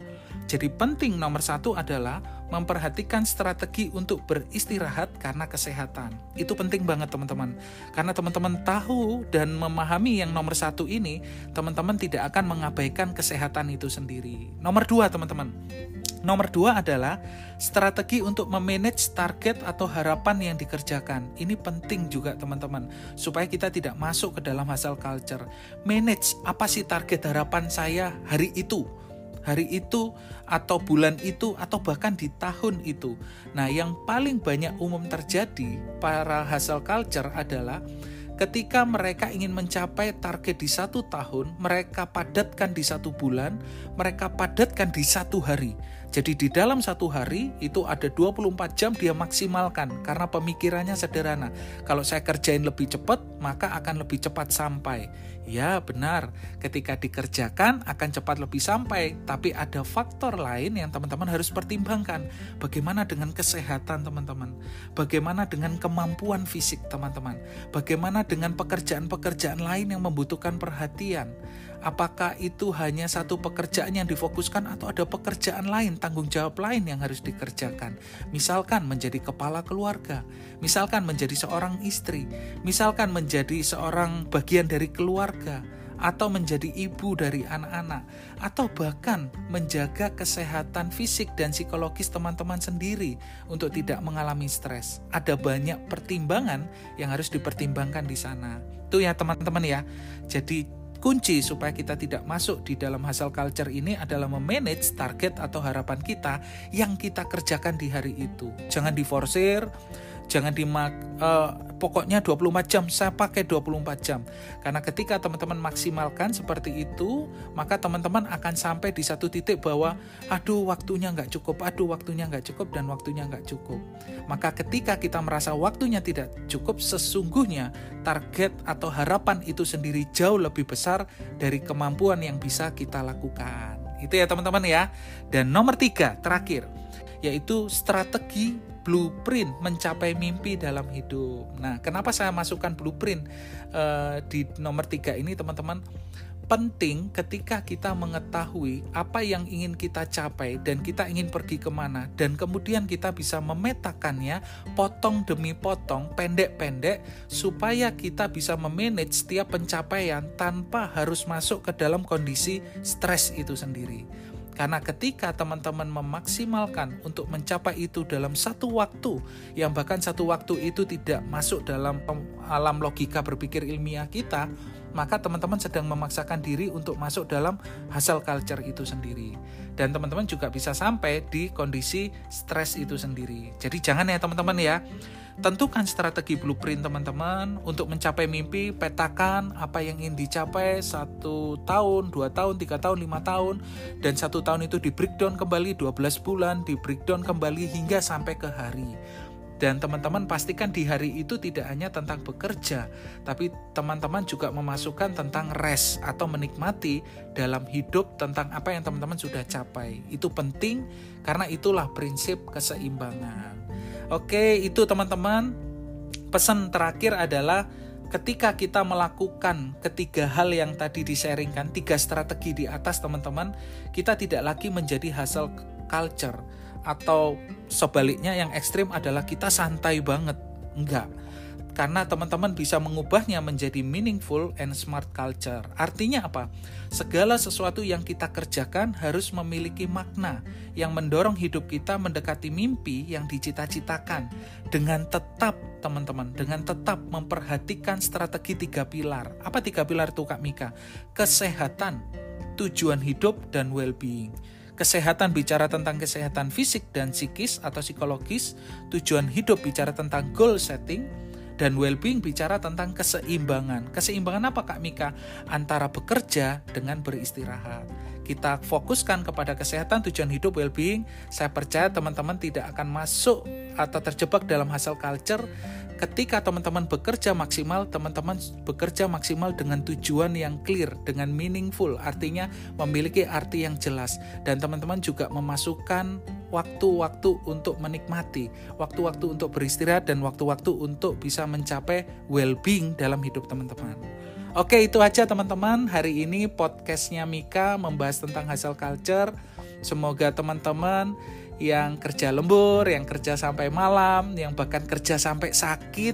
Jadi 0.47 0.67
penting 0.69 1.17
nomor 1.17 1.41
satu 1.41 1.73
adalah 1.73 2.21
memperhatikan 2.53 3.25
strategi 3.25 3.89
untuk 3.89 4.21
beristirahat 4.29 5.17
karena 5.17 5.49
kesehatan. 5.49 6.13
Itu 6.37 6.53
penting 6.53 6.85
banget 6.85 7.09
teman-teman. 7.09 7.57
Karena 7.95 8.13
teman-teman 8.13 8.61
tahu 8.61 9.25
dan 9.33 9.57
memahami 9.57 10.21
yang 10.21 10.29
nomor 10.29 10.53
satu 10.53 10.85
ini, 10.85 11.25
teman-teman 11.57 11.97
tidak 11.97 12.29
akan 12.29 12.53
mengabaikan 12.53 13.17
kesehatan 13.17 13.73
itu 13.73 13.89
sendiri. 13.89 14.53
Nomor 14.61 14.85
dua 14.85 15.09
teman-teman, 15.09 15.49
Nomor 16.23 16.47
dua 16.47 16.79
adalah 16.79 17.19
strategi 17.59 18.23
untuk 18.23 18.47
memanage 18.47 19.11
target 19.11 19.59
atau 19.59 19.91
harapan 19.91 20.39
yang 20.39 20.55
dikerjakan. 20.55 21.27
Ini 21.35 21.59
penting 21.59 22.07
juga 22.07 22.31
teman-teman, 22.39 22.87
supaya 23.19 23.43
kita 23.43 23.67
tidak 23.67 23.99
masuk 23.99 24.39
ke 24.39 24.41
dalam 24.47 24.63
hasil 24.63 24.95
culture. 24.95 25.43
Manage 25.83 26.39
apa 26.47 26.63
sih 26.63 26.87
target 26.87 27.27
harapan 27.27 27.67
saya 27.67 28.15
hari 28.23 28.55
itu, 28.55 28.87
hari 29.43 29.67
itu, 29.69 30.15
atau 30.49 30.79
bulan 30.79 31.19
itu, 31.21 31.55
atau 31.59 31.79
bahkan 31.79 32.15
di 32.15 32.31
tahun 32.41 32.81
itu. 32.87 33.19
Nah, 33.53 33.69
yang 33.69 33.93
paling 34.07 34.39
banyak 34.39 34.75
umum 34.79 35.05
terjadi 35.05 35.79
para 36.01 36.47
hasil 36.47 36.81
culture 36.81 37.29
adalah 37.35 37.83
Ketika 38.33 38.81
mereka 38.81 39.29
ingin 39.29 39.53
mencapai 39.53 40.09
target 40.17 40.57
di 40.57 40.65
satu 40.65 41.05
tahun, 41.05 41.53
mereka 41.61 42.09
padatkan 42.09 42.73
di 42.73 42.81
satu 42.81 43.13
bulan, 43.13 43.61
mereka 43.93 44.33
padatkan 44.33 44.89
di 44.89 45.05
satu 45.05 45.37
hari. 45.37 45.77
Jadi 46.13 46.37
di 46.37 46.45
dalam 46.45 46.77
satu 46.77 47.09
hari 47.09 47.49
itu 47.57 47.89
ada 47.89 48.05
24 48.05 48.77
jam 48.77 48.93
dia 48.93 49.17
maksimalkan 49.17 50.05
karena 50.05 50.29
pemikirannya 50.29 50.93
sederhana. 50.93 51.49
Kalau 51.89 52.05
saya 52.05 52.21
kerjain 52.21 52.61
lebih 52.61 52.85
cepat, 52.85 53.17
maka 53.41 53.73
akan 53.73 54.05
lebih 54.05 54.21
cepat 54.21 54.53
sampai. 54.53 55.09
Ya 55.49 55.81
benar, 55.81 56.29
ketika 56.61 57.01
dikerjakan 57.01 57.81
akan 57.89 58.09
cepat 58.13 58.37
lebih 58.37 58.61
sampai, 58.61 59.17
tapi 59.25 59.57
ada 59.57 59.81
faktor 59.81 60.37
lain 60.37 60.77
yang 60.77 60.93
teman-teman 60.93 61.33
harus 61.33 61.49
pertimbangkan. 61.49 62.29
Bagaimana 62.61 63.09
dengan 63.09 63.33
kesehatan 63.33 64.05
teman-teman? 64.05 64.53
Bagaimana 64.93 65.49
dengan 65.49 65.81
kemampuan 65.81 66.45
fisik 66.45 66.93
teman-teman? 66.93 67.41
Bagaimana 67.73 68.21
dengan 68.21 68.53
pekerjaan-pekerjaan 68.53 69.65
lain 69.65 69.97
yang 69.97 70.05
membutuhkan 70.05 70.61
perhatian? 70.61 71.33
Apakah 71.83 72.39
itu 72.39 72.71
hanya 72.71 73.11
satu 73.11 73.35
pekerjaan 73.43 73.91
yang 73.91 74.07
difokuskan 74.07 74.71
atau 74.71 74.87
ada 74.87 75.03
pekerjaan 75.03 75.67
lain, 75.67 75.99
tanggung 75.99 76.31
jawab 76.31 76.55
lain 76.63 76.87
yang 76.87 77.03
harus 77.03 77.19
dikerjakan? 77.19 77.99
Misalkan 78.31 78.87
menjadi 78.87 79.19
kepala 79.19 79.67
keluarga, 79.67 80.23
misalkan 80.63 81.03
menjadi 81.03 81.35
seorang 81.35 81.83
istri, 81.83 82.23
misalkan 82.63 83.11
menjadi 83.11 83.59
seorang 83.59 84.31
bagian 84.31 84.71
dari 84.71 84.87
keluarga, 84.87 85.59
atau 86.03 86.27
menjadi 86.27 86.67
ibu 86.75 87.15
dari 87.15 87.47
anak-anak, 87.47 88.03
atau 88.43 88.67
bahkan 88.67 89.31
menjaga 89.47 90.11
kesehatan 90.11 90.91
fisik 90.91 91.31
dan 91.39 91.55
psikologis 91.55 92.11
teman-teman 92.11 92.59
sendiri 92.59 93.15
untuk 93.47 93.71
tidak 93.71 94.03
mengalami 94.03 94.51
stres. 94.51 94.99
Ada 95.15 95.39
banyak 95.39 95.87
pertimbangan 95.87 96.67
yang 96.99 97.11
harus 97.15 97.31
dipertimbangkan 97.31 98.03
di 98.03 98.19
sana. 98.19 98.59
Itu 98.91 98.99
ya 98.99 99.15
teman-teman 99.15 99.63
ya. 99.63 99.81
Jadi 100.27 100.82
Kunci 101.03 101.43
supaya 101.43 101.75
kita 101.75 101.99
tidak 101.99 102.23
masuk 102.23 102.63
di 102.63 102.79
dalam 102.79 103.03
hasil 103.03 103.27
culture 103.35 103.67
ini 103.67 103.91
adalah 103.99 104.31
memanage 104.31 104.95
target 104.95 105.35
atau 105.35 105.59
harapan 105.59 105.99
kita 105.99 106.39
yang 106.71 106.95
kita 106.95 107.27
kerjakan 107.27 107.75
di 107.75 107.91
hari 107.91 108.15
itu. 108.15 108.47
Jangan 108.71 108.95
diforsir, 108.95 109.67
jangan 110.27 110.53
dimak 110.55 110.91
uh, 111.19 111.73
pokoknya 111.83 112.23
24 112.23 112.71
jam 112.71 112.83
saya 112.87 113.11
pakai 113.11 113.43
24 113.43 113.99
jam. 113.99 114.23
Karena 114.63 114.79
ketika 114.79 115.19
teman-teman 115.19 115.59
maksimalkan 115.59 116.31
seperti 116.31 116.87
itu 116.87 117.27
maka 117.51 117.75
teman-teman 117.75 118.23
akan 118.31 118.55
sampai 118.55 118.95
di 118.95 119.03
satu 119.03 119.27
titik 119.27 119.59
bahwa 119.59 119.99
aduh 120.31 120.63
waktunya 120.71 121.11
nggak 121.11 121.27
cukup 121.27 121.59
aduh 121.59 121.91
waktunya 121.91 122.23
nggak 122.31 122.47
cukup 122.47 122.71
dan 122.71 122.87
waktunya 122.87 123.27
nggak 123.27 123.43
cukup. 123.43 123.83
Maka 124.31 124.55
ketika 124.55 124.95
kita 124.95 125.19
merasa 125.19 125.51
waktunya 125.51 125.99
tidak 125.99 126.31
cukup 126.47 126.79
sesungguhnya 126.79 127.75
target 128.07 128.55
atau 128.63 128.87
harapan 128.87 129.43
itu 129.43 129.67
sendiri 129.67 130.07
jauh 130.15 130.39
lebih 130.39 130.63
besar 130.63 131.03
dari 131.35 131.59
kemampuan 131.59 132.23
yang 132.23 132.39
bisa 132.39 132.71
kita 132.71 133.03
lakukan. 133.03 133.99
Itu 133.99 134.15
ya 134.15 134.27
teman-teman 134.27 134.63
ya. 134.63 134.87
Dan 135.27 135.51
nomor 135.51 135.75
tiga 135.75 136.15
terakhir 136.23 136.67
yaitu 137.23 137.71
strategi 137.71 138.59
blueprint 138.83 139.49
mencapai 139.63 140.13
mimpi 140.13 140.59
dalam 140.59 140.85
hidup. 140.91 141.47
Nah, 141.57 141.79
kenapa 141.79 142.11
saya 142.11 142.29
masukkan 142.35 142.75
blueprint 142.75 143.25
uh, 143.71 144.19
di 144.27 144.45
nomor 144.59 144.85
tiga 144.85 145.15
ini, 145.15 145.33
teman-teman? 145.33 145.79
Penting 146.43 147.07
ketika 147.15 147.63
kita 147.63 147.95
mengetahui 147.95 148.83
apa 148.91 149.23
yang 149.23 149.47
ingin 149.47 149.79
kita 149.79 150.03
capai 150.03 150.59
dan 150.59 150.83
kita 150.83 151.07
ingin 151.07 151.31
pergi 151.31 151.55
ke 151.55 151.71
mana, 151.71 152.11
dan 152.19 152.35
kemudian 152.35 152.83
kita 152.83 153.15
bisa 153.15 153.39
memetakannya 153.39 154.43
potong 154.75 155.23
demi 155.23 155.55
potong, 155.55 156.11
pendek-pendek, 156.19 156.99
supaya 157.31 157.95
kita 157.95 158.27
bisa 158.27 158.59
memanage 158.59 159.23
setiap 159.23 159.55
pencapaian 159.55 160.27
tanpa 160.35 160.91
harus 160.91 161.23
masuk 161.23 161.63
ke 161.63 161.71
dalam 161.79 162.03
kondisi 162.03 162.59
stres 162.83 163.31
itu 163.39 163.55
sendiri. 163.55 164.03
Karena 164.53 164.77
ketika 164.79 165.33
teman-teman 165.33 165.89
memaksimalkan 165.89 167.01
untuk 167.01 167.25
mencapai 167.27 167.75
itu 167.77 168.05
dalam 168.05 168.37
satu 168.37 168.69
waktu, 168.77 169.17
yang 169.57 169.73
bahkan 169.73 169.97
satu 169.97 170.29
waktu 170.29 170.69
itu 170.69 170.85
tidak 170.85 171.25
masuk 171.27 171.65
dalam 171.65 171.99
alam 172.45 172.77
logika 172.77 173.25
berpikir 173.25 173.65
ilmiah 173.65 174.05
kita, 174.05 174.47
maka 174.93 175.19
teman-teman 175.19 175.59
sedang 175.59 175.89
memaksakan 175.89 176.39
diri 176.39 176.69
untuk 176.69 176.95
masuk 176.95 177.27
dalam 177.27 177.59
hasil 177.89 178.21
culture 178.21 178.61
itu 178.63 178.85
sendiri. 178.87 179.35
Dan 179.73 179.91
teman-teman 179.91 180.29
juga 180.29 180.53
bisa 180.53 180.71
sampai 180.71 181.25
di 181.27 181.49
kondisi 181.49 182.13
stres 182.29 182.77
itu 182.77 182.95
sendiri. 182.95 183.51
Jadi 183.57 183.77
jangan 183.81 184.07
ya 184.07 184.21
teman-teman 184.21 184.57
ya, 184.61 184.85
Tentukan 185.33 185.81
strategi 185.89 186.37
blueprint 186.37 186.85
teman-teman 186.85 187.57
untuk 187.65 187.89
mencapai 187.89 188.29
mimpi, 188.29 188.69
petakan 188.69 189.49
apa 189.57 189.81
yang 189.81 189.97
ingin 189.97 190.13
dicapai 190.13 190.77
satu 190.77 191.57
tahun, 191.65 192.13
dua 192.13 192.29
tahun, 192.29 192.61
tiga 192.61 192.77
tahun, 192.77 193.01
lima 193.01 193.17
tahun, 193.25 193.57
dan 194.05 194.13
satu 194.13 194.45
tahun 194.45 194.69
itu 194.69 194.77
di 194.77 194.93
breakdown 194.93 195.33
kembali 195.33 195.73
12 195.73 196.21
bulan, 196.21 196.61
di 196.69 196.77
breakdown 196.77 197.25
kembali 197.25 197.65
hingga 197.65 197.97
sampai 197.97 198.37
ke 198.37 198.45
hari. 198.45 198.93
Dan 199.61 199.79
teman-teman 199.79 200.25
pastikan 200.27 200.73
di 200.73 200.83
hari 200.83 201.13
itu 201.23 201.37
tidak 201.37 201.69
hanya 201.69 201.87
tentang 201.87 202.19
bekerja, 202.25 202.89
tapi 203.23 203.53
teman-teman 203.71 204.25
juga 204.27 204.51
memasukkan 204.51 205.15
tentang 205.15 205.53
rest 205.55 206.01
atau 206.03 206.27
menikmati 206.27 206.99
dalam 207.31 207.63
hidup 207.69 208.17
tentang 208.19 208.51
apa 208.51 208.73
yang 208.73 208.83
teman-teman 208.83 209.15
sudah 209.15 209.45
capai. 209.45 210.03
Itu 210.09 210.33
penting 210.33 210.83
karena 211.23 211.47
itulah 211.47 211.87
prinsip 211.95 212.49
keseimbangan. 212.49 213.55
Oke, 214.11 214.59
itu 214.59 214.83
teman-teman. 214.83 215.55
Pesan 216.33 216.73
terakhir 216.73 217.13
adalah 217.13 217.69
ketika 218.09 218.57
kita 218.57 218.81
melakukan 218.81 219.77
ketiga 219.79 220.25
hal 220.27 220.49
yang 220.49 220.73
tadi 220.73 221.05
disaringkan, 221.05 221.69
tiga 221.69 221.93
strategi 221.95 222.53
di 222.53 222.65
atas 222.65 222.99
teman-teman, 222.99 223.53
kita 223.93 224.17
tidak 224.17 224.41
lagi 224.41 224.73
menjadi 224.73 225.13
hasil 225.13 225.53
culture 225.87 226.62
atau 226.83 227.39
sebaliknya 227.71 228.35
yang 228.35 228.51
ekstrim 228.51 228.91
adalah 228.91 229.23
kita 229.25 229.47
santai 229.49 229.99
banget. 229.99 230.37
Enggak 230.77 231.07
karena 231.73 232.05
teman-teman 232.05 232.53
bisa 232.53 232.77
mengubahnya 232.77 233.41
menjadi 233.41 233.81
meaningful 233.81 234.53
and 234.61 234.77
smart 234.77 235.09
culture. 235.11 235.65
Artinya 235.73 236.29
apa? 236.29 236.53
Segala 236.93 237.35
sesuatu 237.41 237.81
yang 237.81 238.05
kita 238.05 238.29
kerjakan 238.29 238.93
harus 238.93 239.33
memiliki 239.33 239.89
makna 239.89 240.45
yang 240.77 240.93
mendorong 240.93 241.33
hidup 241.33 241.65
kita 241.65 241.97
mendekati 241.97 242.53
mimpi 242.53 243.09
yang 243.09 243.25
dicita-citakan 243.25 244.29
dengan 244.69 245.09
tetap 245.09 245.57
teman-teman, 245.81 246.31
dengan 246.37 246.61
tetap 246.61 247.01
memperhatikan 247.09 247.99
strategi 247.99 248.69
tiga 248.69 248.85
pilar. 248.85 249.33
Apa 249.41 249.59
tiga 249.59 249.83
pilar 249.83 250.13
itu 250.13 250.23
Kak 250.23 250.39
Mika? 250.45 250.77
Kesehatan, 251.17 251.99
tujuan 252.55 253.01
hidup, 253.01 253.49
dan 253.49 253.73
well-being. 253.73 254.31
Kesehatan 254.73 255.37
bicara 255.37 255.69
tentang 255.69 256.01
kesehatan 256.01 256.49
fisik 256.49 256.89
dan 256.89 257.13
psikis 257.13 257.61
atau 257.61 257.85
psikologis, 257.85 258.57
tujuan 258.89 259.29
hidup 259.29 259.61
bicara 259.61 259.93
tentang 259.93 260.33
goal 260.33 260.57
setting, 260.57 261.05
dan 261.61 261.77
well-being 261.77 262.17
bicara 262.17 262.57
tentang 262.57 262.97
keseimbangan. 262.97 263.93
Keseimbangan 263.93 264.49
apa 264.49 264.65
Kak 264.65 264.81
Mika? 264.81 265.13
Antara 265.45 265.93
bekerja 265.93 266.65
dengan 266.73 267.05
beristirahat. 267.05 268.02
Kita 268.23 268.63
fokuskan 268.63 269.27
kepada 269.27 269.53
kesehatan, 269.53 270.03
tujuan 270.07 270.31
hidup, 270.31 270.55
well-being. 270.55 271.03
Saya 271.27 271.51
percaya 271.51 271.91
teman-teman 271.91 272.39
tidak 272.39 272.71
akan 272.75 272.87
masuk 272.89 273.43
atau 273.75 273.99
terjebak 273.99 274.47
dalam 274.47 274.67
hasil 274.71 274.95
culture 274.95 275.43
ketika 276.03 276.43
teman-teman 276.43 276.83
bekerja 276.83 277.31
maksimal, 277.31 277.87
teman-teman 277.87 278.35
bekerja 278.67 279.07
maksimal 279.07 279.55
dengan 279.55 279.79
tujuan 279.87 280.35
yang 280.35 280.59
clear, 280.67 280.91
dengan 281.07 281.31
meaningful, 281.31 281.95
artinya 281.95 282.51
memiliki 282.75 283.23
arti 283.23 283.63
yang 283.63 283.79
jelas. 283.79 284.19
Dan 284.43 284.59
teman-teman 284.59 284.99
juga 284.99 285.31
memasukkan 285.31 286.19
waktu-waktu 286.51 287.39
untuk 287.47 287.79
menikmati, 287.79 288.51
waktu-waktu 288.75 289.39
untuk 289.39 289.55
beristirahat, 289.55 290.11
dan 290.11 290.19
waktu-waktu 290.19 290.75
untuk 290.75 291.23
bisa 291.23 291.47
mencapai 291.47 292.03
well-being 292.27 292.99
dalam 292.99 293.23
hidup 293.23 293.47
teman-teman. 293.47 293.95
Oke, 294.53 294.85
itu 294.85 295.01
aja 295.01 295.25
teman-teman. 295.25 295.89
Hari 295.89 296.29
ini 296.29 296.45
podcastnya 296.45 297.25
Mika 297.25 297.73
membahas 297.73 298.21
tentang 298.21 298.45
hasil 298.45 298.77
culture. 298.77 299.33
Semoga 299.81 300.29
teman-teman 300.29 301.17
yang 301.57 301.97
kerja 301.97 302.29
lembur, 302.29 302.85
yang 302.85 303.01
kerja 303.01 303.33
sampai 303.33 303.73
malam, 303.73 304.37
yang 304.37 304.53
bahkan 304.53 304.85
kerja 304.85 305.17
sampai 305.17 305.57
sakit 305.57 306.13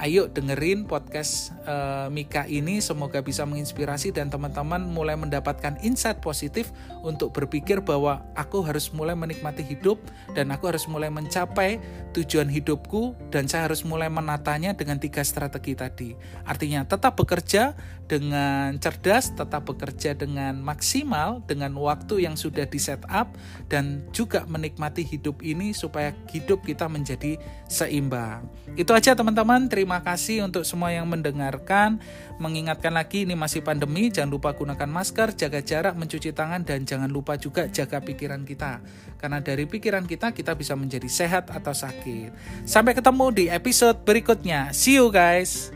Ayo 0.00 0.24
dengerin 0.24 0.88
podcast 0.88 1.52
uh, 1.68 2.08
Mika 2.08 2.48
ini 2.48 2.80
semoga 2.80 3.20
bisa 3.20 3.44
menginspirasi 3.44 4.08
dan 4.16 4.32
teman-teman 4.32 4.80
mulai 4.88 5.20
mendapatkan 5.20 5.76
insight 5.84 6.18
positif 6.24 6.72
untuk 7.04 7.36
berpikir 7.36 7.84
bahwa 7.84 8.24
aku 8.32 8.64
harus 8.64 8.88
mulai 8.96 9.12
menikmati 9.12 9.60
hidup 9.60 10.00
dan 10.32 10.48
aku 10.48 10.72
harus 10.72 10.88
mulai 10.88 11.12
mencapai 11.12 11.76
tujuan 12.16 12.48
hidupku 12.48 13.12
dan 13.28 13.46
saya 13.46 13.68
harus 13.68 13.84
mulai 13.84 14.08
menatanya 14.08 14.72
dengan 14.72 14.96
tiga 14.96 15.20
strategi 15.20 15.76
tadi. 15.76 16.10
Artinya 16.48 16.88
tetap 16.88 17.14
bekerja 17.20 17.76
dengan 18.08 18.76
cerdas, 18.80 19.32
tetap 19.36 19.68
bekerja 19.68 20.16
dengan 20.16 20.60
maksimal 20.60 21.44
dengan 21.44 21.76
waktu 21.76 22.24
yang 22.24 22.34
sudah 22.34 22.64
di 22.64 22.80
set 22.80 23.04
up 23.12 23.36
dan 23.68 24.08
juga 24.10 24.48
menikmati 24.48 25.04
hidup 25.04 25.40
ini 25.44 25.76
supaya 25.76 26.16
hidup 26.32 26.64
kita 26.64 26.88
menjadi 26.88 27.36
seimbang. 27.68 28.48
Itu 28.76 28.96
aja 28.96 29.12
teman-teman. 29.12 29.68
Terima 29.68 29.81
terima 29.82 29.98
kasih 29.98 30.46
untuk 30.46 30.62
semua 30.62 30.94
yang 30.94 31.10
mendengarkan. 31.10 31.98
Mengingatkan 32.38 32.94
lagi 32.94 33.26
ini 33.26 33.34
masih 33.34 33.66
pandemi, 33.66 34.14
jangan 34.14 34.30
lupa 34.30 34.54
gunakan 34.54 34.86
masker, 34.86 35.34
jaga 35.34 35.58
jarak, 35.58 35.98
mencuci 35.98 36.30
tangan 36.30 36.62
dan 36.62 36.86
jangan 36.86 37.10
lupa 37.10 37.34
juga 37.34 37.66
jaga 37.66 37.98
pikiran 37.98 38.46
kita. 38.46 38.78
Karena 39.18 39.42
dari 39.42 39.66
pikiran 39.66 40.06
kita 40.06 40.30
kita 40.30 40.54
bisa 40.54 40.78
menjadi 40.78 41.10
sehat 41.10 41.50
atau 41.50 41.74
sakit. 41.74 42.62
Sampai 42.62 42.94
ketemu 42.94 43.26
di 43.34 43.44
episode 43.50 44.06
berikutnya. 44.06 44.70
See 44.70 45.02
you 45.02 45.10
guys. 45.10 45.74